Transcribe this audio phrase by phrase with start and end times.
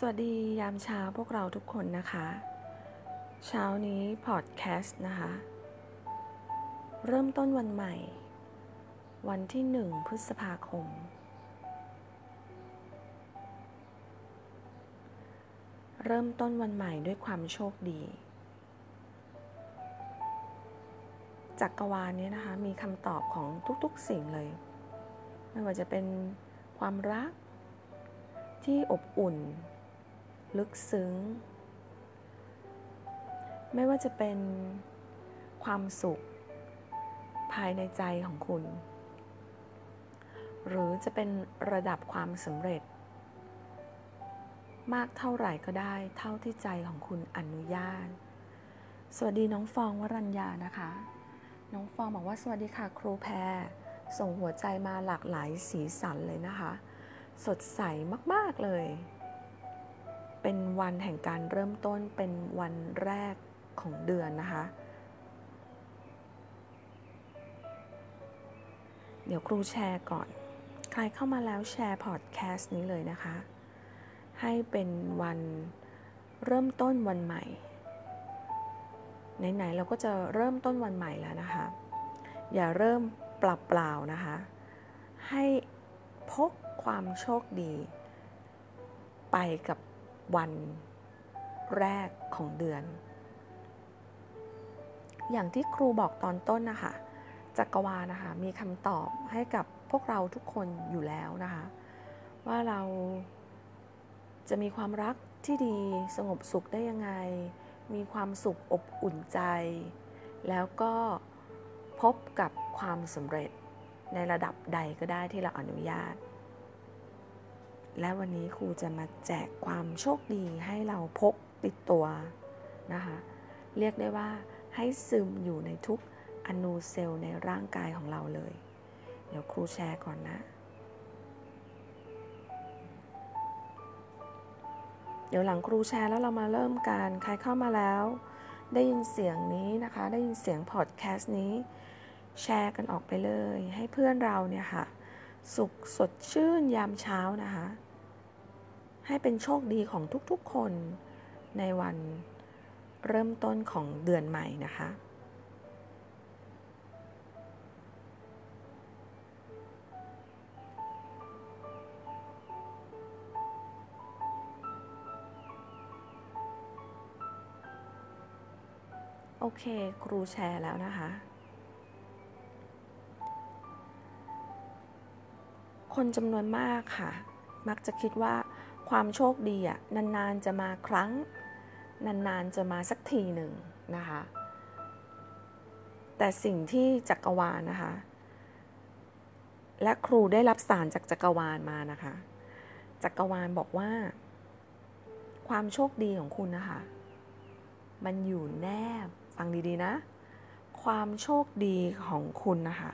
[0.00, 2.26] สวัสดียามเช้าพวกเราทุกคนนะคะ
[3.46, 5.30] เช้านี้พอดแคสต์นะคะ
[7.06, 7.94] เริ่มต้นวันใหม่
[9.28, 10.86] วันที่หนึ่งพฤษภาคม
[16.04, 18.00] เริ่มต้นวันใหม่ด้วยความโชคดี
[21.60, 23.48] จักรวาลนี้นะคะ มีคำตอบของ
[23.84, 24.48] ทุกๆสิ่งเลย
[25.50, 26.04] ไม่ว่าจะเป็น
[26.78, 27.30] ความรัก
[28.64, 29.36] ที่อบอุ่น
[30.56, 31.12] ลึกซึ้ง
[33.74, 34.38] ไม่ว่าจะเป็น
[35.64, 36.20] ความสุข
[37.52, 38.64] ภายในใจของคุณ
[40.68, 41.28] หรือจะเป็น
[41.72, 42.82] ระดับความสำเร็จ
[44.94, 48.08] มากเท่าไหร่ก็ได้เท่าที่ใจของคุณอนุญาต
[49.16, 50.90] สวัสดีน้องฟองวรัญญานะคะ
[51.74, 53.56] น้องฟองบอกว่าสวัสดีค่ะครูแพร
[54.18, 56.72] ส่งหัวใจมาหลากหลายสีสันเลยนะคะ
[57.46, 57.80] สดใส
[58.32, 58.86] มาก ๆ เลย
[60.42, 63.34] เป็นวันแห่งการเริ่มต้นเป็นวันแรก
[63.80, 64.64] ของเดือนนะคะ
[69.26, 70.28] เดี๋ยวครูแชร์ก่อน
[70.92, 73.36] ใครเข้ามาแล้วแชร์พอดแคสต์นี้เลยนะคะ
[74.40, 74.88] ให้เป็น
[75.22, 75.38] วัน
[76.46, 77.42] เริ่มต้นวันใหม่
[79.54, 81.64] ไหน ๆ เราก็จะเริ่มต้นวันใหม่แล้วนะคะ
[82.54, 83.02] อย่าเริ่ม
[83.38, 84.36] เปล่าๆนะคะ
[85.28, 85.44] ให้
[86.32, 87.72] พกความโชคดี
[89.32, 89.36] ไป
[89.68, 89.78] กับ
[90.36, 90.52] วัน
[91.78, 92.82] แรกของเดือน
[95.32, 96.92] อย่างที่ครูบอกตอนต้นนะคะ
[97.58, 101.64] จักรวาลนะคะมีคำตอบให้กับพวกเราทุกคนอยู่แล้วนะคะ
[102.46, 102.80] ว่าเรา
[104.48, 105.76] จะมีความรักที่ดี
[106.16, 107.10] สงบสุขได้ยังไง
[107.94, 109.40] มีความสุขอบอุ่นใจ
[110.48, 110.94] แล้วก็
[112.00, 113.50] พบกับความสำเร็จ
[114.14, 116.14] ในระดับใดก็ได้ที่เราอนุญาต
[118.00, 121.34] และวันนี้ครูจะมาแจกความโชคดีให้เราพก
[121.64, 122.04] ติดตัว
[122.92, 123.16] นะคะ
[123.78, 124.28] เรียกได้ว่า
[124.76, 126.00] ให้ซึมอยู่ในทุก
[126.46, 128.52] อนูเซลล์ในร่างกายของเราเลย
[129.28, 130.38] เดี๋ยวครูแชร์ก่อนนะ
[135.28, 138.04] เดี๋ยวหลังครูแชร์แล้วเรามาเริ่มกันใครเข้ามาแล้ว
[138.74, 141.52] ได้ยินเสียงนี้นะคะ ได้ยินเสียงพอดแคสต์นี้
[142.42, 144.84] แชร์กันออกไปเลย ให้เพื่อนเราเนี่ยค่ะ
[145.54, 147.66] สุขสดชื่นยามเช้านะคะ
[149.10, 150.72] ให้เป็นโชคดีของทุกๆคน
[151.58, 151.96] ในวัน
[153.08, 154.88] เริ่มต้นของเดือนใหม่นะคะ
[169.40, 169.64] โอเค
[170.04, 171.08] ครูแชร์แล้วนะคะ
[175.94, 177.10] คนจำนวนมากค่ะ
[177.68, 178.34] มักจะคิดว่า
[178.88, 179.78] ความโชคดีอะ
[180.16, 181.10] นานๆจะมาครั้ง
[182.06, 183.52] นานๆจะมาสักทีหนึ่ง
[183.96, 184.20] นะคะ
[186.18, 187.92] แต่สิ่งที่จักรวาลนะคะ
[189.82, 192.14] และครูได้รับสารจากจักรวาลมานะคะ
[193.02, 193.90] จักรวาลบอกว่า
[195.48, 196.80] ความโชคดีของคุณนะคะ
[198.04, 198.68] มันอยู่แน
[199.06, 199.92] บฟังดีๆนะ
[200.82, 202.92] ความโชคดีของคุณนะคะ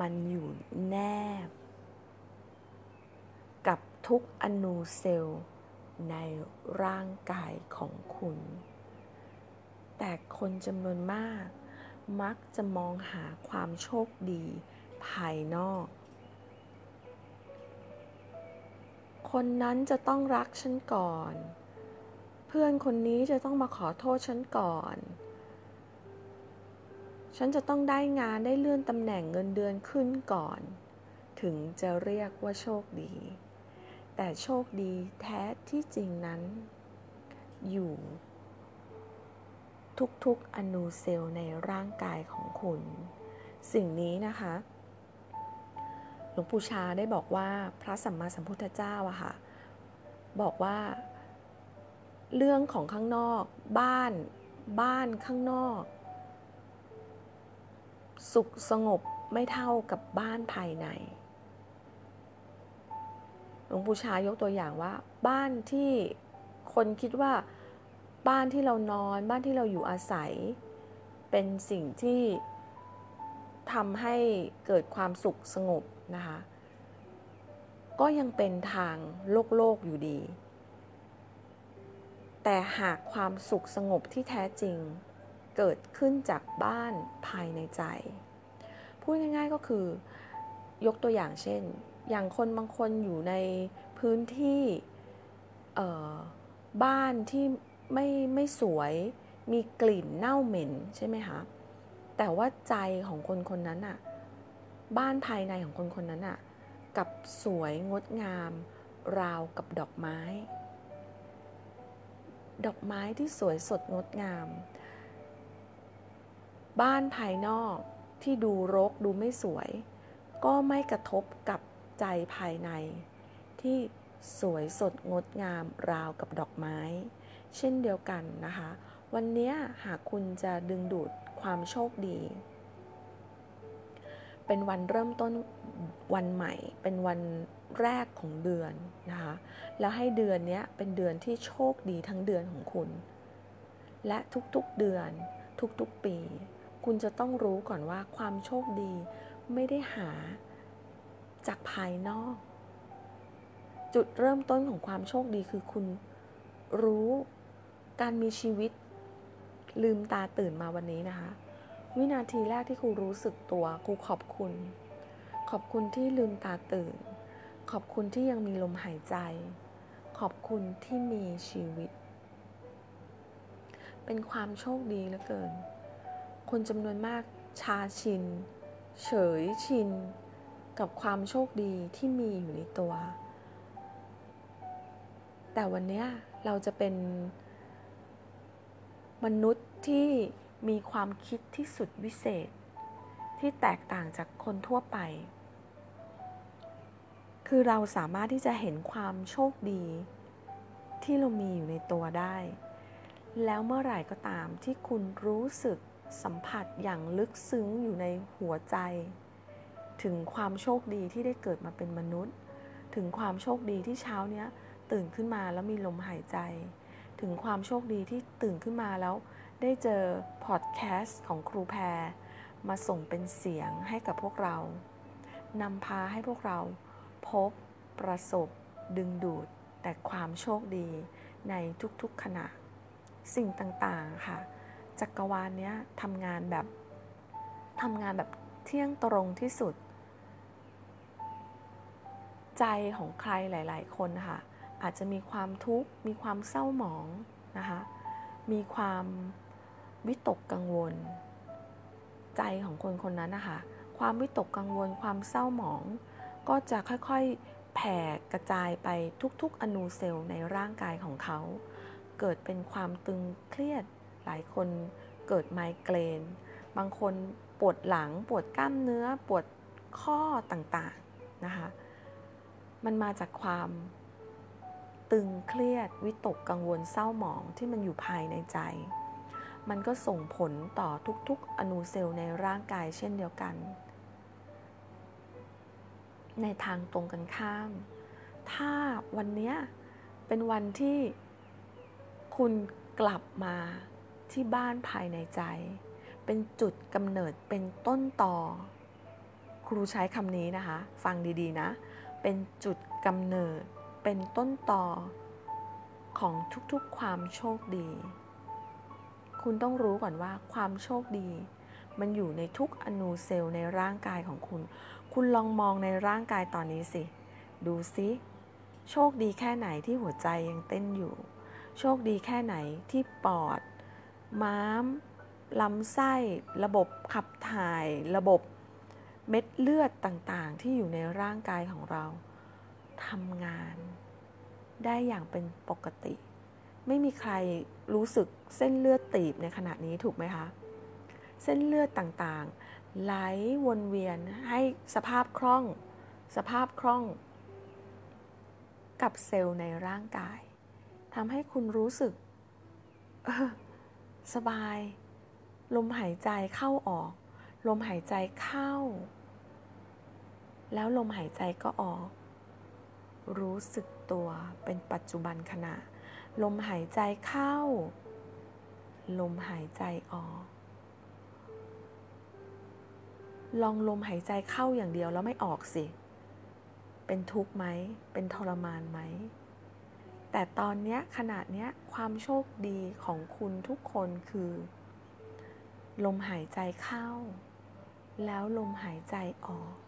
[0.00, 0.46] มันอยู่
[0.88, 0.96] แน
[1.46, 1.61] บกับ
[4.06, 5.42] ทุกอนูเซลล์
[6.10, 6.16] ใน
[6.82, 8.38] ร่างกายของคุณ
[9.98, 11.46] แต่คนจำนวนมาก
[12.22, 14.44] มักจะมองหาความโชคดี
[15.06, 15.86] ภายนอก
[19.30, 21.34] คนนั้นจะต้องรักฉันก่อน
[22.46, 24.96] เพื่อนคนนี้จะต้องมาขอโทษฉันก่อน
[27.36, 30.60] ฉันจะต้องได้งานได้เลื่อนตำแหน่งเงินเดือนขึ้นก่อน
[31.40, 33.14] ถึงจะเรียกว่าโชคดี
[34.24, 36.40] แต่โชคดีแท้ที่จริงนั้น
[37.70, 37.92] อยู่
[40.24, 41.40] ทุกๆอนูเซลล์ใน
[41.70, 42.80] ร่างกายของคุณ
[43.72, 44.54] สิ่งนี้นะคะ
[46.32, 47.48] หลวงปู่ชาได้บอกว่า
[47.82, 49.32] พระสัมมาสัมพุทธเจ้าอะค่ะ
[50.40, 50.78] บอกว่า
[52.36, 53.44] เรื่องของข้างนอก
[53.80, 54.12] บ้าน
[54.80, 55.82] บ้านข้างนอก
[58.32, 59.00] สุขสงบ
[59.32, 60.88] ไม่เท่ากับบ้านภายใน
[63.72, 64.92] ลวงปู่ชายกตัวอย่างว่า
[65.28, 65.90] บ้านที่
[66.74, 67.32] คนคิดว่า
[68.28, 70.32] บ้านที่เรานอน บ้านที่เราอยู่อาศัย
[71.30, 72.22] เป็นสิ่งที่
[73.72, 74.16] ทำให้
[74.66, 75.82] เกิดความสุขสงบ
[76.14, 76.38] นะคะ
[78.00, 78.96] ก็ยังเป็นทาง
[79.30, 80.18] โลกโลกอยู่ดี
[82.44, 84.76] แต่หากความสุขสงบที่แท้จริง
[85.56, 86.92] เกิดขึ้นจากบ้าน
[87.26, 87.82] ภายในใจ
[89.00, 89.84] พูดง่ายๆก็คือ
[90.86, 91.62] ยกตัวอย่างเช่น
[92.10, 93.34] อย่างคนบางคนอยู่ใน
[93.98, 94.62] พื้นที่
[96.84, 97.44] บ้านที่
[97.94, 98.92] ไม่ไม่สวย
[99.52, 101.40] มีกลิ่นเน่าเหม็นใช่ไหมคะ
[102.16, 102.74] แต่ว่าใจ
[103.08, 103.98] ของคนคนนั้นอะ
[104.98, 106.38] บ้านภายในของคนคนนั้นอะ
[106.96, 107.08] กับ
[107.42, 108.52] สวยงดงาม
[109.18, 110.18] ราวกับดอกไม้
[112.66, 114.48] ดอกไม้ที่สวยสดงดงาม
[116.82, 117.76] บ้านภายนอก
[118.22, 119.68] ที่ดูรกดูไม่สวย
[120.44, 121.60] ก็ไม่กระทบกับ
[122.04, 122.70] ใจภายใน
[123.60, 123.78] ที่
[124.40, 126.78] สวยสดงดงามราวกับดอกไม้
[127.56, 128.70] เช่นเดียวกันนะคะ
[129.14, 129.52] วันนี้
[129.84, 131.10] หากคุณจะดึงดูด
[131.40, 132.18] ความโชคดี
[134.46, 135.32] เป็นวันเริ่มต้น
[136.14, 137.20] วันใหม่ เป็นวัน
[137.80, 138.72] แรกของเดือน
[139.10, 139.34] นะคะ
[139.78, 142.88] แล้วให้เดือนนี้เป็นเดือนที่โชคดีทั้งเดือนของคุณ
[144.06, 144.18] และ
[144.54, 145.10] ทุกๆเดือน
[145.80, 146.16] ทุกๆปี
[146.84, 148.92] คุณจะต้องรู้ก่อนว่าความโชคดี
[149.54, 150.10] ไม่ได้หา
[151.46, 152.34] จากภายนอก
[153.94, 155.84] จุดเริ่มต้นของความโชคดีคือคุณ
[156.82, 157.10] รู้
[158.00, 158.70] การมีชีวิต
[159.82, 161.30] ลืมตาตื่นมาวันนี้นะคะ
[161.96, 164.52] วินาทีแรกที่ครูรู้สึกตัวครูขอบคุณ
[165.50, 166.94] ขอบคุณที่ลืมตาตื่น
[167.70, 169.16] ขอบคุณที่ยังมีลมหายใจ
[170.18, 171.90] ขอบคุณที่มีชีวิต
[174.04, 175.52] เป็นความโชคดีเหลือเกิน
[176.50, 177.22] คนจำนวนมาก
[177.60, 178.22] ชาชิน
[179.04, 179.10] เฉ
[179.40, 179.88] ยชิน
[180.78, 182.92] กับความโชคดีที่มีอยู่ในตัว
[185.54, 186.04] แต่วันนี้
[186.44, 186.94] เราจะเป็น
[189.24, 190.08] มนุษย์ที่
[190.68, 192.48] มีความคิดที่สุดวิเศษ
[193.38, 194.98] ที่แตกต่างจากคนทั่วไป
[197.46, 199.84] คือเราสามารถที่จะเห็นความโชคดี
[201.04, 202.36] ที่เรามีอยู่ในตัวได้
[203.44, 205.78] แล้วเมื่อไหร่ก็ตามที่คุณรู้สึก
[206.22, 208.76] สัมผัสอย่างลึกซึ้งอยู่ในหัวใจ
[210.02, 212.34] ถึงความโชคดีที่ได้เกิดมาเป็นมนุษย์
[212.94, 214.46] ถึงความโชคดีที่เช้าเนี้ย
[214.92, 216.38] ตื่นขึ้นมาแล้วมีลมหายใจ
[217.20, 219.14] ถึงความโชคดีที่ตื่นขึ้นมาแล้ว
[219.62, 220.02] ได้เจอ
[220.44, 222.00] พอดแคสต์ของครูแพร
[222.68, 224.56] มาส่งเป็นเสียงให้กับพวกเรา
[225.62, 226.58] นำพาให้พวกเรา
[227.28, 227.50] พบ
[228.00, 228.48] ประสบ
[228.98, 229.46] ดึงดูด
[229.82, 230.88] แต่ความโชคดี
[231.50, 231.54] ใน
[232.02, 232.46] ทุกๆขณะ
[233.34, 234.38] สิ่งต่างๆค่ะ
[235.00, 236.66] จักรวาลเนี้ยทำงานแบบ
[237.82, 238.30] ทำงานแบบ
[238.64, 239.74] เที่ยงตรงที่สุด
[242.58, 242.64] ใจ
[242.96, 244.38] ของใครหลาย ๆ คนค่ะ
[244.82, 247.06] อาจจะมีความทุกข์ มีความเศร้าหมอง
[247.58, 247.80] นะคะ
[248.52, 249.04] มีความ
[250.06, 250.94] วิตกกังวล
[252.36, 253.58] ใจของคนคนนั้นนะคะ
[253.98, 255.82] ความวิตกกังวลความเศร้าหมอง
[256.48, 257.98] ก็จะค่อยๆแผ่
[258.32, 258.88] กระจายไป
[259.40, 261.40] ทุกๆ อนูเซลล์ในร่างกายของเขา
[262.18, 263.20] เกิดเป็นความตึง
[263.50, 263.84] เครียด
[264.24, 264.68] หลายคน
[265.28, 266.22] เกิดไมเกรน
[266.76, 267.14] บางคน
[267.60, 269.44] ปวดหลังปวดกล้ามเนื้อปวด
[270.00, 270.20] ข้อ
[270.52, 271.68] ต่างๆนะคะ
[272.84, 273.70] มันมาจากความ
[275.12, 278.58] ตึงเครียดวิตกกังวลเศร้าหมองที่มันอยู่ภายในใจ
[279.68, 280.90] มันก็ส่งผลต่อ
[281.28, 283.54] ทุกๆ อนูเซลล์ในร่างกายเช่นเดียวกัน
[286.42, 287.70] ในทางตรงกันข้าม
[288.52, 288.72] ถ้า
[289.16, 289.52] วันนี้
[290.26, 290.98] เป็นวันที่
[292.36, 292.52] คุณ
[293.00, 293.56] กลับมา
[294.32, 295.42] ที่บ้านภายในใจ
[296.24, 298.36] เป็นจุดกำเนิดเป็นต้นต่อ
[299.66, 301.68] ครูใช้คำนี้นะคะ ฟังดีๆนะ
[302.22, 303.62] เป็นจุดกำเนิด
[304.02, 304.84] เป็นต้นต่อ
[306.18, 306.34] ของ
[306.72, 307.88] ทุกๆความโชคดี
[309.42, 311.28] คุณต้องรู้ก่อนว่าความโชคดี
[312.00, 314.62] มันอยู่ในทุกอนูเซลล์ในร่างกายของคุณ
[315.12, 317.02] คุณลองมองในร่างกายตอนนี้สิ
[317.66, 318.08] ดูซิ
[318.90, 321.14] โชคดีแค่ไหนที่หัวใจยังเต้นอยู่
[321.78, 322.54] โชคดีแค่ไหน
[322.90, 323.60] ที่ปอด
[324.42, 324.84] ม้าม
[325.60, 326.14] ลำไส้
[326.64, 327.86] ระบบขับถ่าย
[328.16, 328.40] ระบบ
[329.34, 332.04] เม็ดเลือดต่างๆ ที่อยู่ในร่างกายของเรา
[333.06, 333.76] ทำงาน
[334.84, 336.14] ได้อย่างเป็นปกติ
[336.86, 337.32] ไม่มีใคร
[337.94, 340.46] รู้สึกเส้นเลือดตีบในขณะนี้ถูกไหมคะ
[341.42, 343.14] เส้นเลือดต่างๆ ไหล
[343.66, 344.60] วนเวียนให้
[344.94, 345.64] สภาพคล่อง
[346.36, 347.04] สภาพคล่อง
[349.02, 350.40] กับเซลล์ในร่างกาย
[351.14, 352.12] ทำให้คุณรู้สึก
[354.34, 354.78] สบาย
[355.76, 357.12] ลมหายใจเข้าออก
[357.68, 358.72] ลมหายใจเข้า
[360.74, 362.08] แล้วลมหายใจก็ออก
[363.38, 364.28] รู้สึกตัว
[364.64, 365.74] เป็นปัจจุบันขณะ
[366.42, 367.56] ลมหายใจเข้า
[369.20, 370.42] ลมหายใจออก
[373.62, 375.84] ลองลมหายใจเข้าอย่างเดียวแล้วไม่ออกสิ
[377.06, 377.64] เป็นทุกข์ไหม
[378.12, 379.00] เป็นทรมานไหม
[380.32, 384.52] แต่ตอนนี้ขณะนี้ความโชคดีของคุณทุกคนคือ
[386.04, 387.08] ลมหายใจเข้า
[388.26, 389.81] แล้วลมหายใจออก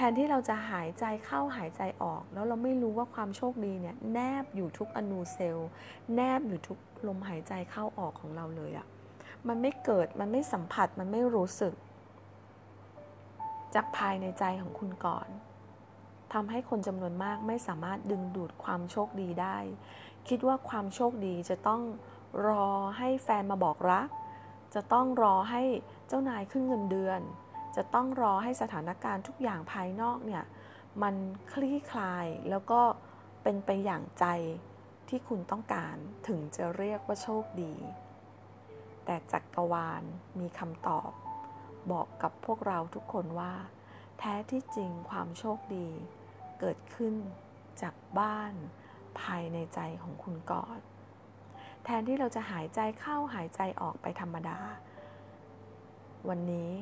[0.00, 5.68] แทนที่เราจะหายใจเข้าหายใจออก แล้วเราไม่รู้ว่าความโชคดีเนี่ยแนบอยู่ทุกอนูเซลล์
[6.14, 8.86] แนบอยู่ทุกลมหายใจเข้าออกของเราเลยอะ
[9.48, 11.74] มันไม่เกิดมันไม่สัมผัสมันไม่รู้สึก
[13.74, 15.28] จากภายในใจของคุณก่อน
[16.32, 19.56] ทำให้คนจำนวนมากไม่สามารถดึงดูดความโชคดีได้
[20.28, 21.82] คิดว่าความโชคดีจะต้อง
[22.46, 22.66] รอ
[22.98, 24.08] ให้แฟนมาบอกรัก
[24.74, 25.62] จะต้องรอให้
[26.08, 27.20] เจ้านายขึ้นเงินเดือน
[27.80, 30.44] จะต้องรอให้สถานการณ์ทุกอย่างภายนอกเนี่ย
[31.02, 31.14] มัน
[31.52, 32.80] คลี่คลายแล้วก็
[33.42, 34.26] เป็นไปอย่างใจ
[35.08, 35.96] ที่คุณต้องการ
[36.28, 37.74] ถึงจะเรียกว่าโชคดี
[39.04, 40.02] แต่จักรวาล
[40.40, 41.10] มีคำตอบ
[41.92, 43.54] บอกกับพวกเราทุกคนว่า
[44.18, 45.88] แท้ที่จริงความโชคดี
[46.60, 47.14] เกิดขึ้น
[47.82, 48.52] จากบ้าน
[49.20, 50.78] ภายในใจของคุณก่อน
[51.84, 54.58] แทนที่เราจะหายใจเข้าหายใจออกไปธรรมดา
[56.28, 56.72] วันนี้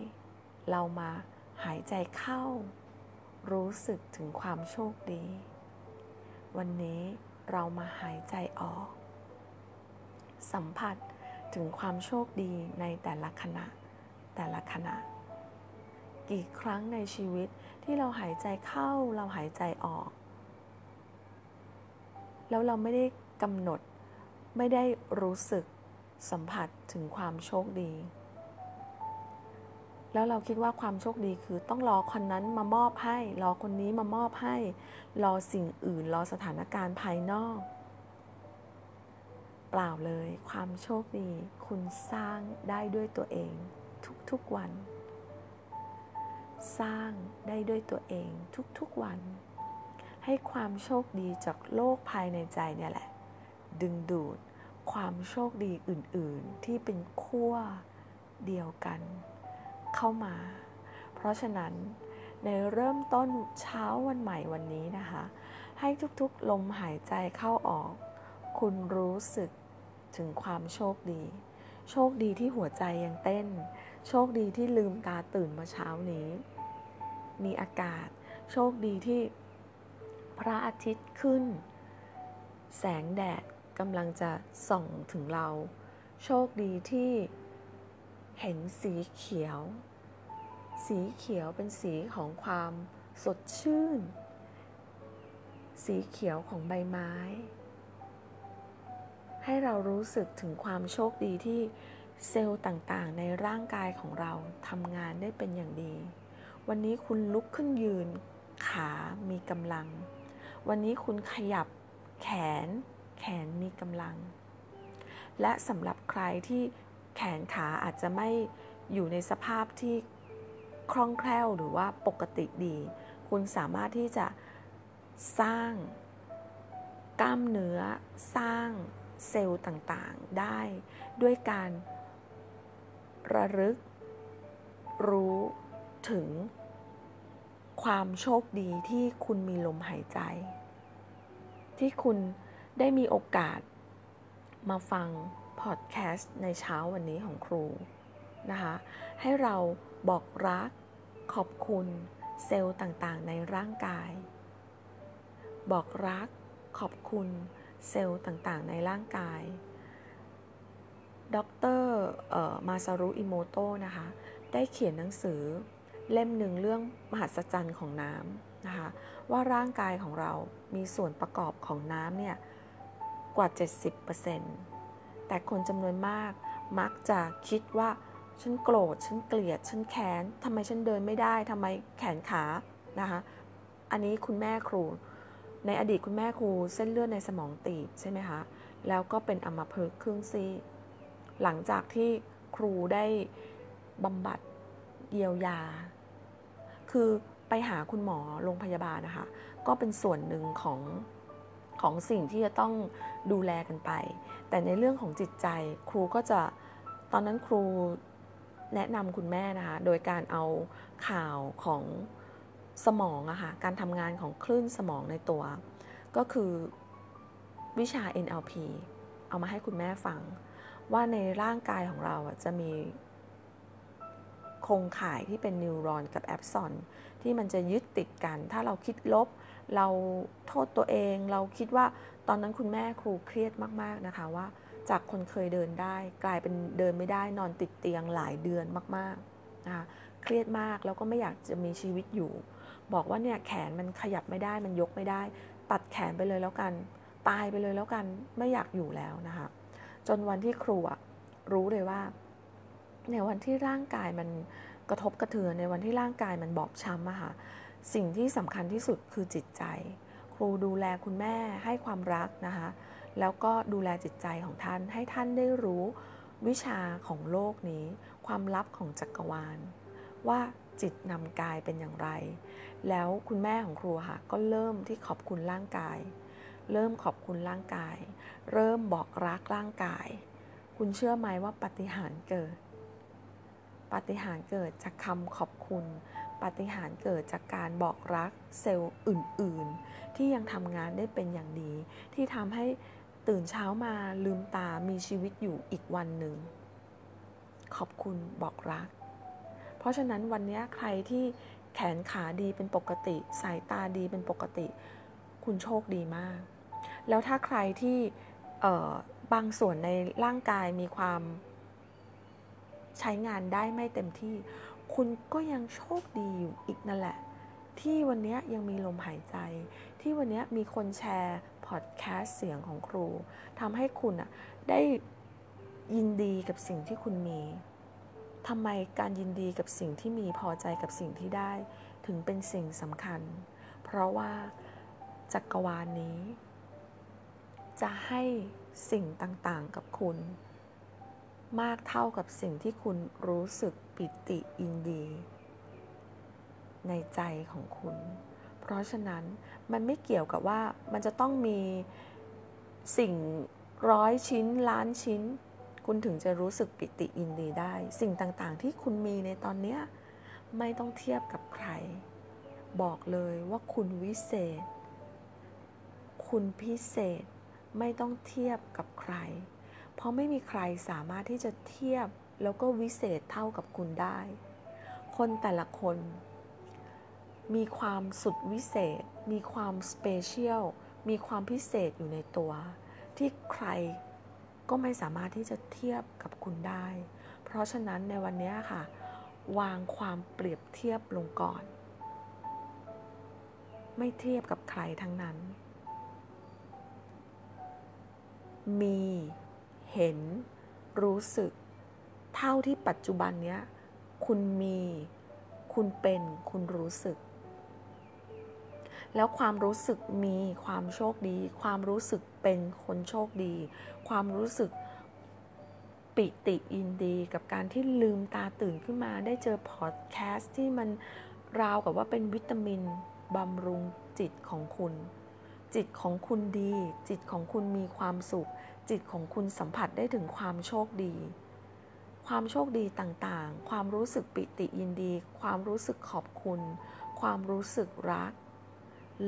[0.71, 1.11] เรามา
[1.65, 2.43] หายใจเข้า
[3.53, 5.25] รู้สึกถึงความโชคดี
[6.57, 7.01] วันนี้
[7.53, 8.89] เรามาหายใจออก
[10.53, 10.97] สัมผัส
[11.55, 13.67] ถึงความโชคดีในแต่ละขณะ
[14.37, 14.97] แต่ละขณะ
[16.31, 17.49] กี่ครั้งในชีวิต
[17.85, 20.11] ที่เราหายใจเข้าเราหายใจออก
[22.51, 23.05] แล้วเราไม่ได้
[23.43, 23.81] กำหนด
[24.57, 24.85] ไม่ได้
[25.21, 25.65] รู้สึก
[26.31, 27.93] สัมผัสถึงความโชคดี
[30.17, 34.57] แล้วเราคิดว่าความโชคดีคือต้องรอคนนั้นมามอบให้ รอคนนี้มามอบให้
[35.23, 37.59] รอสิ่งอื่น รอสถานการณ์ภายนอก
[39.71, 41.31] เปล่าเลย ความโชคดี
[41.67, 41.81] คุณ
[42.11, 43.53] สร้างได้ด้วยตัวเอง
[44.31, 44.71] ทุกๆวัน
[46.79, 47.11] สร้าง
[47.49, 48.31] ได้ด้วยตัวเอง
[48.79, 49.21] ทุกๆวัน
[50.25, 53.09] ให้ความโชคดีจากโลกภายในใจเนี่ยแหละ
[53.81, 54.39] ดึงดูด
[54.93, 57.55] ความโชคดีอื่น ๆ ที่เป็นขั้ว
[58.47, 59.01] เดียวกัน
[59.95, 60.35] เข้ามา
[61.15, 61.73] เพราะฉะนั้น
[62.45, 63.29] ในเริ่มต้น
[63.61, 65.25] เช้าวันใหม่วันนี้นะคะ
[65.81, 65.89] ให้
[66.21, 67.93] ทุกๆลมหายใจเข้าออก
[68.59, 69.51] คุณรู้สึก
[70.17, 71.23] ถึงความโชคดี
[71.91, 73.47] โชคดีที่หัวใจยังเต้น
[74.09, 76.29] โชคดีที่ลืมตาตื่นมาเช้านี้
[77.45, 78.09] มีอากาศ
[78.53, 79.21] โชคดีที่
[80.39, 81.45] พระอาทิตย์ขึ้น
[82.79, 83.43] แสงแดด
[83.79, 84.31] กำลังจะ
[84.69, 85.49] ส่องถึงเรา
[86.25, 87.11] โชคดีที่
[88.41, 89.61] เห็นสีเขียว
[90.87, 92.73] สีเขียวเป็นสีของความ
[93.25, 94.01] สดชื่น
[95.85, 97.13] สีเขียวของใบไม้
[99.45, 101.61] ให้เรารู้สึกถึงความโชคดีที่
[102.29, 104.33] เซลล์ต่างๆ ในร่างกายของเรา
[104.69, 105.95] ทำงานได้เป็นอย่างดี
[106.69, 108.09] วันนี้คุณลุกขึ้นยืน
[108.69, 108.91] ขา
[109.31, 109.87] มีกำลัง
[110.69, 111.67] วันนี้คุณขยับ
[112.23, 112.29] แข
[112.67, 112.69] น
[113.19, 114.17] แขนมีกำลัง
[115.41, 116.63] และสำหรับใครที่
[117.17, 118.29] แขนขาอาจจะไม่
[118.93, 119.95] อยู่ในสภาพที่
[120.93, 122.77] คล่องแคล่วหรือว่าปกติดี
[123.29, 124.27] คุณสามารถที่จะ
[125.41, 125.73] สร้าง
[127.21, 127.81] กล้ามเนื้อ
[128.37, 128.69] สร้าง
[129.29, 130.59] เซลล์ต่างๆได้
[131.23, 131.71] ด้วยการ
[133.35, 133.77] ระลึก
[135.09, 135.37] รู้
[136.11, 136.29] ถึง
[137.83, 140.21] ความโชคดีที่คุณมีลมหายใจ
[141.79, 142.19] ที่คุณ
[142.79, 143.61] ได้มีโอกาส
[144.71, 145.09] มาฟัง
[145.61, 147.65] พอดแคสต์ในเช้าวันนี้ของครู
[148.51, 148.75] นะคะ
[149.21, 149.57] ให้เรา
[150.11, 150.71] บอกรัก
[151.35, 151.87] ขอบคุณ
[152.47, 154.11] เซลล์ต่างๆ ในร่างกาย
[155.73, 156.29] บอกรัก
[156.79, 157.29] ขอบคุณ
[157.91, 159.43] เซลล์ต่างๆ ในร่างกาย
[161.37, 161.39] ด
[161.79, 161.81] ร
[162.69, 164.07] มาซารุอิโมโตะนะคะ
[164.53, 165.43] ได้เขียนหนังสือ
[166.13, 166.81] เล่มหนึ่งเรื่อง
[167.13, 168.89] มหัศจรรย์ของน้ำนะคะ
[169.31, 170.33] ว่าร่างกายของเรา
[170.75, 172.37] มีส่วนประกอบของน้ำเนี่ย
[173.37, 173.49] กว่า
[174.15, 174.76] 70%
[175.29, 176.33] แต่คนจำนวนมาก
[176.81, 177.89] มักจะคิดว่า
[178.43, 181.67] ฉันโกรธ ฉันเกลียด ฉันแค้นทำไมฉันเดินไม่ได้ทำไม
[181.99, 182.45] แขนขา
[183.01, 183.21] นะคะ
[183.91, 184.85] อันนี้คุณแม่ครู
[185.67, 188.41] ในอดีตคุณแม่ครูเส้นเลือดในสมองตีบใช่ไหมคะ
[188.89, 190.45] แล้วก็เป็นอัมพฤกษ์ครึ่งซี
[191.43, 192.09] หลังจากที่
[192.57, 193.05] ครูได้
[194.05, 194.39] บำบัด
[195.13, 195.61] เยียวยา
[196.91, 197.09] คือ
[197.49, 199.27] ไปหาคุณหมอโรงพยาบาลนะคะ
[199.67, 200.81] ก็เป็นส่วนหนึ่งของ
[201.81, 202.73] ของสิ่งที่จะต้อง
[203.33, 203.91] ดูแลกันไป
[204.49, 205.47] แต่ในเรื่องของจิตใจ
[205.91, 206.41] ครูก็จะ
[207.13, 207.63] ตอนนั้นครู
[208.75, 210.45] แนะนำคุณแม่นะคะโดยการเอา
[211.09, 211.83] ข่าวของ
[212.87, 215.43] สมองอะคะ่ะการทำงานของคลื่นสมองในตัว
[216.17, 216.51] ก็คือ
[217.79, 218.53] วิชา NLP
[219.29, 220.21] เอามาให้คุณแม่ฟัง
[220.93, 222.73] ว่าในร่างกายของเราจะมี
[224.63, 226.73] โครงข่ายที่เป็นนิวรอนกับแอปซอน
[227.23, 229.29] ที่มันจะยึดติดกัน ถ้าเราคิดลบ
[229.77, 229.87] เรา
[230.47, 231.87] โทษตัวเอง เราคิดว่า
[232.29, 233.53] ตอนนั้นคุณแม่ครูเครียด
[233.83, 234.47] มากๆนะคะว่า
[234.91, 238.65] จากคนเคยเดินได้ กลายเป็นเดินไม่ได้นอนติดเตียงหลายเดือน
[238.97, 239.17] มาก
[239.67, 239.85] นะคะ
[240.23, 242.33] เครียดมากแล้วก็ไม่อยากจะมีชีวิตอยู่
[242.95, 245.23] บอกว่าเนี่ยแขนมันขยับไม่ได้มันยกไม่ได้
[245.71, 246.73] ตัดแขนไปเลยแล้วกัน
[247.29, 248.05] ตายไปเลยแล้วกัน
[248.39, 249.47] ไม่อยากอยู่แล้วนะคะ
[250.09, 250.79] จนวันที่ครู
[251.53, 252.01] รู้เลยว่า
[253.11, 254.29] ในวันที่ร่างกายมัน
[254.91, 257.33] กระทบกระเทือนในวันที่ร่างกายมันบอบช้ำอะค่ะ
[257.95, 259.63] สิ่งที่สำคัญที่สุดคือจิตใจ
[260.37, 262.69] ครูดูแลคุณแม่ให้ความรักนะคะ
[263.19, 265.85] แล้วก็ดูแลจิตใจของท่านให้ท่านได้รู้
[266.47, 267.85] วิชาของโลกนี้
[268.27, 269.59] ความลับของจักรวาล
[270.29, 270.41] ว่า
[270.81, 272.09] จิตนำกายเป็นอย่างไร
[272.89, 275.99] แล้วคุณแม่ของครูค่ะก็เริ่มที่ขอบคุณร่างกาย
[276.73, 277.97] เริ่มขอบคุณร่างกาย
[278.53, 280.07] เริ่มบอกรักร่างกาย
[280.77, 282.57] คุณเชื่อไหมว่าปฏิหารเกิด
[283.93, 285.85] ปฏิหารเกิดจากคำขอบคุณ
[286.43, 291.73] ปฏิหารเกิดจากการบอกรักเซลล์อื่นๆ ที่ยังทำงานได้เป็นอย่างดี
[292.15, 292.67] ที่ทำให้
[293.29, 296.37] ตื่นเช้ามาลืมตามีชีวิตอยู่อีกวันหนึ่ง
[297.77, 298.89] ขอบคุณบอกรัก
[299.79, 301.25] เพราะฉะนั้นวันนี้ใครที่
[301.75, 304.67] แขนขาดีเป็นปกติ สายตาดีเป็นปกติ
[305.45, 306.39] คุณโชคดีมาก
[307.09, 307.99] แล้วถ้าใครที่
[309.33, 309.91] บางส่วนใน
[310.25, 311.23] ร่างกายมีความ
[312.99, 314.35] ใช้งานได้ไม่เต็มที่
[314.95, 317.19] คุณก็ยังโชคดีอยู่อีกนั่นแหละ
[317.81, 319.37] ที่วันนี้ยังมีลมหายใจ
[320.01, 323.07] ที่วันนี้มีคนแชร์พอดแคสต์เสียงของครู
[323.61, 324.31] ทำให้คุณอะ
[324.69, 324.81] ได้
[325.97, 327.41] ยินดีกับสิ่งที่คุณมี
[328.49, 331.53] ทำไมการยินดีกับสิ่งที่มีพอใจกับสิ่งที่ได้
[332.07, 333.21] ถึงเป็นสิ่งสำคัญ
[333.85, 334.33] เพราะว่า
[335.33, 336.19] จักรวาลนนี้
[337.81, 338.23] จะให้
[338.91, 340.17] สิ่งต่างๆกับคุณ
[341.61, 342.97] มากเท่ากับสิ่งที่คุณ
[343.29, 345.05] รู้สึก ปิติอินดี
[346.89, 347.97] ในใจของคุณ
[348.61, 349.25] เพราะฉะนั้น
[349.73, 350.61] มันไม่เกี่ยวกับว่า
[350.93, 351.61] มันจะต้องมี
[352.99, 353.15] สิ่ง
[353.91, 355.23] ร้อยชิ้นล้านชิ้น
[355.87, 359.79] คุณถึงจะรู้สึกปิติอินดีได้ สิ่งต่างๆที่คุณมีในตอนนี้
[360.59, 361.69] ไม่ต้องเทียบกับใคร
[362.83, 364.63] บอกเลยว่าคุณวิเศษ
[366.29, 367.25] คุณพิเศษ
[367.79, 369.15] ไม่ต้องเทียบกับใคร
[369.95, 372.09] เพราะไม่มีใครสามารถที่จะเทียบ
[372.43, 374.19] แล้วก็วิเศษเท่ากับคุณได้
[375.17, 375.97] คนแต่ละคน
[377.55, 380.63] มีความสุดวิเศษ มีความสเปเชียล
[381.09, 382.53] มีความพิเศษอยู่ในตัว
[383.17, 383.67] ที่ใคร
[384.69, 386.87] ก็ไม่สามารถที่จะเทียบกับคุณได้
[387.45, 388.83] เพราะฉะนั้นในวันนี้ค่ะ
[389.59, 391.63] วางความเปรียบเทียบลงก่อน
[393.99, 395.37] ไม่เทียบกับใครทั้งนั้น
[398.81, 399.03] มี
[399.93, 400.19] เห็น
[401.03, 401.53] รู้สึก
[402.37, 403.61] เท่าที่ปัจจุบันเนี้ย
[404.27, 404.79] คุณมี
[405.75, 407.17] คุณเป็น คุณรู้สึก
[409.15, 413.55] แล้วความรู้สึกมี ความโชคดี ความรู้สึกเป็นคนโชคดี
[414.09, 414.71] ความรู้สึก
[416.17, 420.89] ปิติอินดีกับการที่ลืมตาตื่นขึ้นมา ได้เจอพอดแคสต์ที่มัน
[421.61, 422.83] ราวกับว่าเป็นวิตามิน
[423.37, 423.83] บำรุง
[424.19, 424.95] จิตของคุณ
[425.75, 426.73] จิตของคุณดี
[427.09, 428.49] จิตของคุณมีความสุข
[428.91, 431.15] จิตของคุณสัมผัสได้ถึงความโชคดี
[432.27, 436.61] ความโชคดีต่างๆ ความรู้สึกปิติยินดี ความรู้สึกขอบคุณ
[437.21, 438.33] ความรู้สึกรัก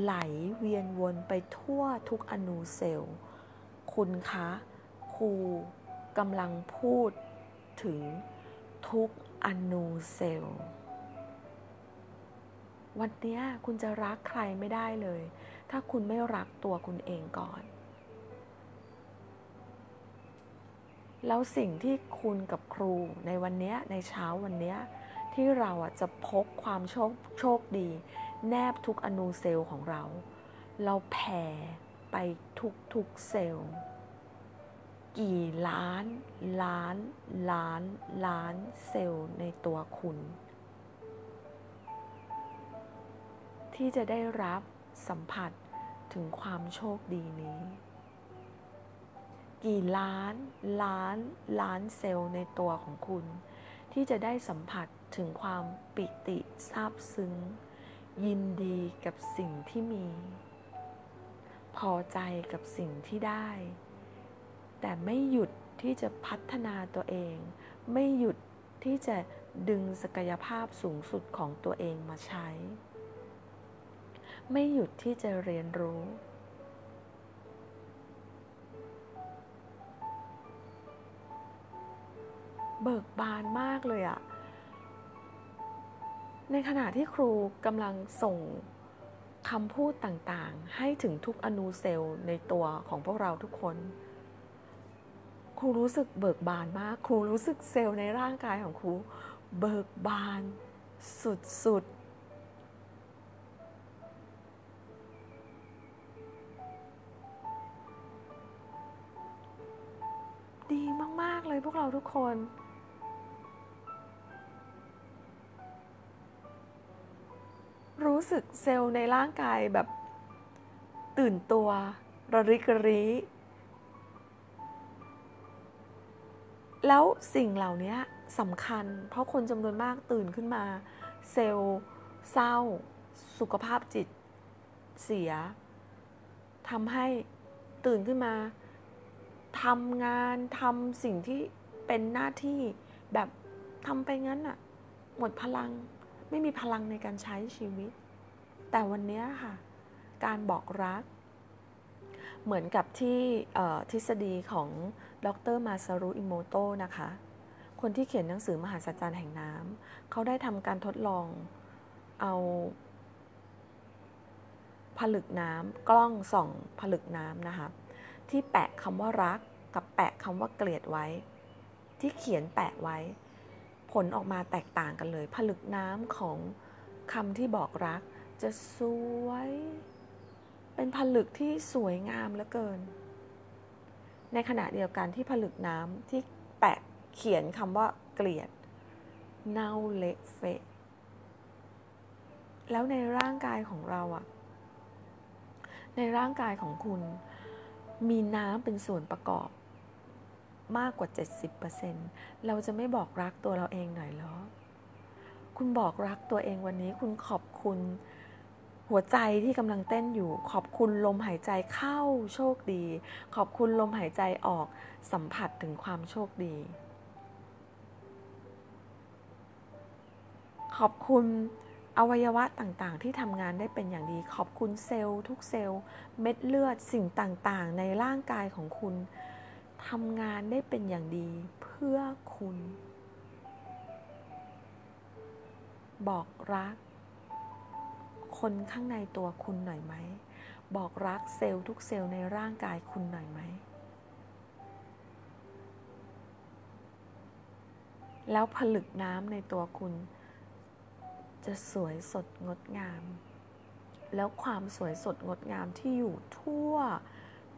[0.01, 0.15] ไหล
[0.59, 3.15] เวียนวนไปทั่วทุกอนูเซลล์
[3.95, 4.49] คุณคะ
[5.15, 5.33] ครู
[6.19, 7.11] กำลังพูด
[7.83, 8.01] ถึง
[8.91, 9.11] ทุก
[9.45, 9.85] อนู
[10.15, 10.59] เซลล์
[13.01, 15.23] วันนี้คุณจะรักใครไม่ได้เลย
[15.71, 17.63] ถ้าคุณไม่รักตัวคุณเองก่อน
[21.27, 22.95] แล้วสิ่งที่คุณกับครู
[23.27, 24.77] ในวันนี้ในเช้าวันนี้
[25.35, 27.89] ที่เราจะพบความโชคโชคดี
[28.49, 30.03] แนบทุกอนูเซลล์ของเรา
[30.85, 31.45] เราแผ่
[32.11, 32.17] ไป
[32.61, 33.71] ทุกทุกเซลล์
[35.19, 36.05] กี่ล้าน
[36.63, 36.97] ล้าน
[37.51, 37.83] ล้าน
[38.27, 38.55] ล้าน
[38.89, 40.19] เซลล์ในตัวคุณ
[43.75, 44.63] ที่จะได้รับ
[45.09, 45.51] สัมผัส
[46.13, 47.61] ถึงความโชคดีนี้
[49.65, 50.35] กี่ล้าน
[50.83, 51.17] ล้าน
[51.61, 53.25] ล้านเซลล์ในตัวของคุณ
[53.93, 56.39] ที่จะได้สัมผัสถึงความปิติ
[56.71, 57.35] ซาบซึ้ง
[58.25, 60.07] ยินดีกับสิ่งที่มี
[61.77, 62.19] พอใจ
[62.53, 63.49] กับสิ่งที่ได้
[64.81, 67.37] แต่ไม่หยุดที่จะพัฒนาตัวเอง
[67.93, 68.37] ไม่หยุด
[68.85, 69.17] ที่จะ
[69.69, 72.49] ดึงศักยภาพสูงสุดของตัวเองมาใช้
[74.53, 76.01] ไม่หยุดที่จะเรียนรู้
[82.91, 84.21] เบิกบานมากเลยอะ
[86.53, 87.31] ในขณะที่ครู
[87.67, 88.37] กำลังส่ง
[89.51, 93.77] คำพูดต่างๆ ให้ถึงทุกอนูเซลล์ในตัวของพวกเราทุกคน
[95.59, 98.93] ครูรู้สึกเบิกบานมาก ครูรู้สึกเซลล์ในร่างกายของครู
[99.61, 100.43] เบิกบาน
[101.65, 101.99] สุดๆ
[110.73, 110.83] ดี
[111.23, 112.37] มาก ๆ เลยพวกเราทุกคน
[118.31, 119.87] สึกเซลล์ในร่างกายแบบ
[121.19, 121.69] ตื่นตัว
[122.35, 123.03] ระริกรี
[126.87, 127.97] แล้วสิ่งเหล่านี้
[128.39, 130.65] สำคัญ เพราะคนจำนวนมากตื่นขึ้นมา
[131.33, 131.79] เซลล์
[132.33, 132.57] เศร้า
[133.39, 134.07] สุขภาพจิต
[135.05, 135.33] เสีย
[136.71, 137.07] ทำให้
[137.87, 138.35] ตื่นขึ้นมา
[139.63, 141.41] ทำงานทำสิ่งที่
[141.87, 142.61] เป็นหน้าที่
[143.15, 143.29] แบบ
[143.87, 144.57] ทำไปงั้นอะ
[145.19, 145.71] หมดพลัง
[146.31, 147.91] ไม่มีพลังในการใช้ชีวิต
[148.71, 149.55] แต่วันนี้ค่ะ
[150.25, 151.03] การบอกรัก
[152.45, 153.19] เหมือนกับที่
[153.91, 154.69] ทฤษฎีของ
[155.27, 157.09] ดรมาซารุอิโมโตะนะคะ
[157.81, 161.27] คนที่เขียนหนังสือมหาสัจจร์แห่งน้ำเขาได้ทำการทดลอง
[162.23, 162.35] เอา
[164.99, 166.49] ผลึกน้ำกล้องส่อง
[166.81, 167.67] ผลึกน้ำนะคะ
[168.31, 169.41] ที่แปะคำว่ารัก
[169.75, 171.07] กับแปะคำว่าเกลียดไว้
[172.01, 172.99] ที่เขียนแปะไว้
[173.93, 176.39] ผลออกมาแตกต่างกันเลย ผลึกน้ำของ
[177.13, 178.03] คำที่บอกรัก
[178.43, 178.81] จะส
[179.27, 179.51] วย
[180.75, 182.81] เป็นผลึกที่สวยงามเหลือเกิน
[184.33, 186.21] ในขณะเดียวกันที่ผลึกน้ำที่
[186.61, 186.79] แปะ
[187.15, 188.51] เขียนคำว่าเกลียด
[189.51, 190.61] เน่าเละเฟะ
[192.71, 194.25] แล้วในร่างกายของเราอะ
[195.97, 197.01] ในร่างกายของคุณ
[198.09, 199.49] มีน้ำเป็นส่วนประกอบ
[200.79, 201.09] มากกว่า
[201.77, 204.35] 70%เราจะไม่บอกรักตัวเราเองหน่อยเหรอ
[205.57, 207.79] คุณบอกรักตัวเองวันนี้ คุณขอบคุณ
[208.89, 212.01] หัวใจที่กำลังเต้นอยู่ ขอบคุณลมหายใจเข้า
[212.35, 212.85] โชคดี
[213.37, 214.67] ขอบคุณลมหายใจออก
[215.13, 216.57] สัมผัสถึงความโชคดี
[220.79, 221.25] ขอบคุณ
[221.99, 225.81] อวัยวะต่างๆ ที่ทำงานได้เป็นอย่างดี ขอบคุณเซลล์ทุกเซลล์
[226.21, 228.95] เม็ดเลือดสิ่งต่างๆ ในร่างกายของคุณ
[229.89, 231.31] ทำงานได้เป็นอย่างดี
[231.63, 231.99] เพื่อ
[232.37, 232.57] คุณ
[236.09, 236.77] บอกรัก
[238.39, 239.95] คนข้างในตัวคุณหน่อยไหม
[240.77, 243.41] บอกรักเซลล์ทุกเซลล์ในร่างกายคุณหน่อยไหม
[248.33, 249.93] แล้วผลึกน้ำในตัวคุณ
[251.47, 253.03] จะสวยสดงดงาม
[254.15, 256.75] แล้วความสวยสดงดงามที่อยู่ทั่ว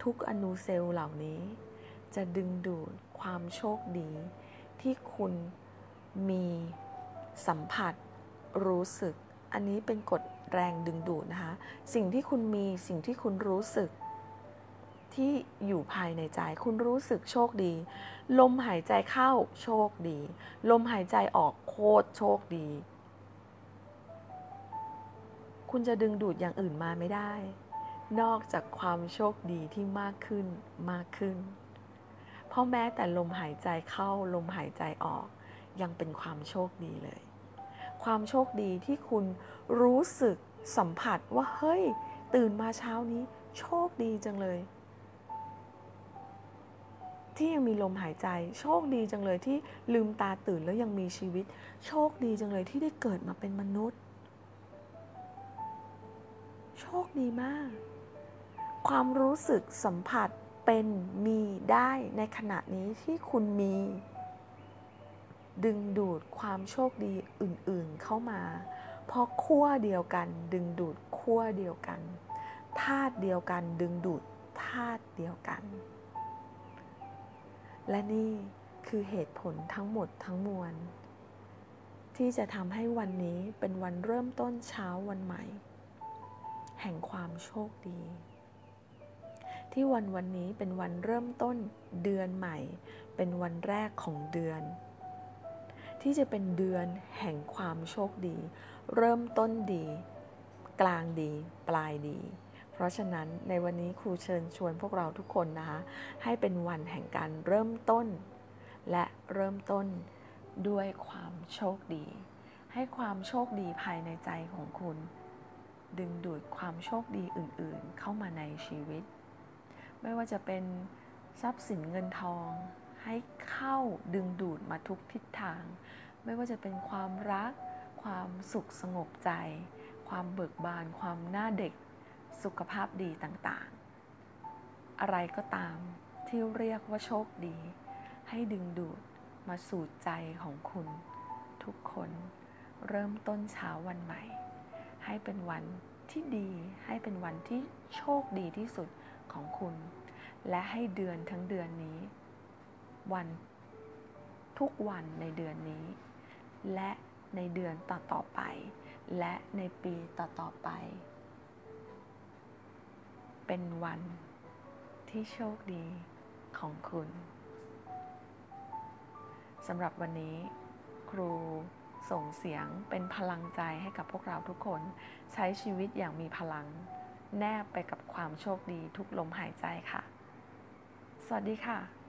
[0.02, 1.40] ทุกอนูเซลล์เหล่านี้
[2.14, 4.10] จะดึงดูดความโชคดี
[4.80, 5.32] ที่คุณ
[6.28, 6.46] มี
[7.46, 7.94] สัมผัส
[8.66, 9.14] รู้สึก
[9.52, 11.52] อันนี้เป็นกฎ แรงดึงดูดนะคะ
[11.94, 13.90] สิ่งที่คุณมีสิ่งที่คุณรู้สึก
[15.14, 15.32] ที่
[15.66, 17.72] อยู่ภายในใจ คุณรู้สึกโชคดี
[18.38, 19.30] ลมหายใจเข้า
[19.62, 20.18] โชคดี
[20.70, 22.68] ลมหายใจออกโคตรโชคดี
[25.70, 27.32] คุณจะดึงดูดอย่างอื่นมาไม่ได้
[28.20, 30.46] นอกจากความโชคดีที่มากขึ้น
[30.90, 31.36] มากขึ้น
[32.48, 35.26] เพราะแม้แต่ลมหายใจเข้าลมหายใจออก
[35.80, 37.20] ยังเป็นความโชคดีเลย
[38.02, 39.24] ความโชคดีที่คุณ
[39.80, 40.36] รู้สึก
[40.76, 41.82] สัมผัสว่าเฮ้ย
[42.34, 43.22] ตื่นมาเช้านี้
[43.58, 44.58] โชคดีจังเลย
[47.36, 48.28] ที่ยังมีลมหายใจ
[48.60, 49.56] โชคดีจังเลยที่
[49.92, 51.44] ลืมตาตื่นแล้วยังมีชีวิต
[51.86, 54.00] โชคดีจังเลยที่ได้เกิดมาเป็นมนุษย์
[56.80, 57.70] โชคดีมาก
[58.88, 60.28] ความรู้สึกสัมผัส
[60.66, 60.86] เป็น
[61.26, 61.40] มี
[61.72, 63.74] ได้ในขณะนี้ที่คุณมี
[65.64, 68.42] ดึงดูดความโชคดีอื่นๆเข้ามา
[69.06, 72.00] เพราะขั้วเดียวกัน ดึงดูดขั้วเดียวกัน
[72.80, 74.22] ธาตุเดียวกัน ดึงดูด
[74.64, 75.62] ธาตุเดียวกัน
[77.90, 78.30] และนี่
[78.86, 80.74] คือเหตุผลทั้งหมดทั้งมวล
[82.16, 85.44] ที่จะทำให้วันนี้เป็นวันเริ่มต้นเช้าวันใหม่
[86.80, 88.00] แห่งความโชคดี
[89.72, 91.56] ที่วันวันนี้เป็นวันเริ่มต้น
[92.04, 92.58] เดือนใหม่
[93.16, 94.62] เป็นวันแรกของเดือน
[96.02, 96.86] ที่จะเป็นเดือน
[97.18, 98.36] แห่งความโชคดี
[98.96, 99.84] เริ่มต้นดี
[100.80, 101.32] กลางดี
[101.68, 102.18] ปลายดี
[102.72, 105.80] เพราะฉะนั้นในวันนี้ครูเชิญชวนพวกเราทุกคนนะคะ
[106.22, 108.06] ให้เป็นวันแห่งการเริ่มต้น
[108.90, 109.86] และเริ่มต้น
[110.68, 112.04] ด้วยความโชคดี
[112.72, 114.96] ให้ความโชคดีภายในใจของคุณ
[115.98, 119.02] ดึงดูดความโชคดีอื่นๆ เข้ามาในชีวิต
[120.00, 120.64] ไม่ว่าจะเป็น
[121.42, 122.50] ทรัพย์สินเงินทอง
[123.04, 123.14] ให้
[123.50, 123.76] เข้า
[124.14, 125.62] ดึงดูดมาทุกทิศทาง
[126.24, 127.52] ไม่ว่าจะเป็นความรัก
[128.02, 129.30] ความสุขสงบใจ
[130.08, 131.72] ความเบิกบาน ความหน้าเด็ก
[132.42, 135.76] สุขภาพดีต่างๆ อะไรก็ตาม
[136.26, 137.56] ที่เรียกว่าโชคดี
[138.28, 139.00] ให้ดึงดูด
[139.48, 140.10] มาสู่ใจ
[140.42, 140.88] ของคุณ
[141.64, 142.10] ทุกคน
[142.88, 144.22] เริ่มต้นเช้าวันใหม่
[145.04, 145.64] ให้เป็นวัน
[146.10, 146.50] ที่ดี
[146.86, 147.60] ให้เป็นวันที่
[147.96, 148.88] โชคดีที่สุด
[149.32, 149.74] ของคุณ
[150.48, 151.98] และให้เดือนทั้งเดือนนี้
[153.12, 153.28] วัน
[154.58, 155.84] ทุกวันในเดือนนี้
[156.74, 156.90] และ
[157.36, 158.40] ในเดือนต่อๆไป
[159.18, 160.68] และในปีต่อๆไป
[163.46, 164.00] เป็นวัน
[165.10, 165.84] ที่โชคดี
[166.58, 167.08] ของคุณ
[169.66, 170.36] สำหรับวันนี้
[171.10, 171.32] ครู
[172.10, 174.82] ส่งเสียงเป็นพลังใจให้กับพวกเราทุกคน
[175.32, 176.66] ใช้ชีวิตอย่างมีพลัง
[177.38, 180.02] แนบไปกับความโชคดีทุกลมหายใจค่ะ
[181.26, 181.99] สวัสดีค่ะ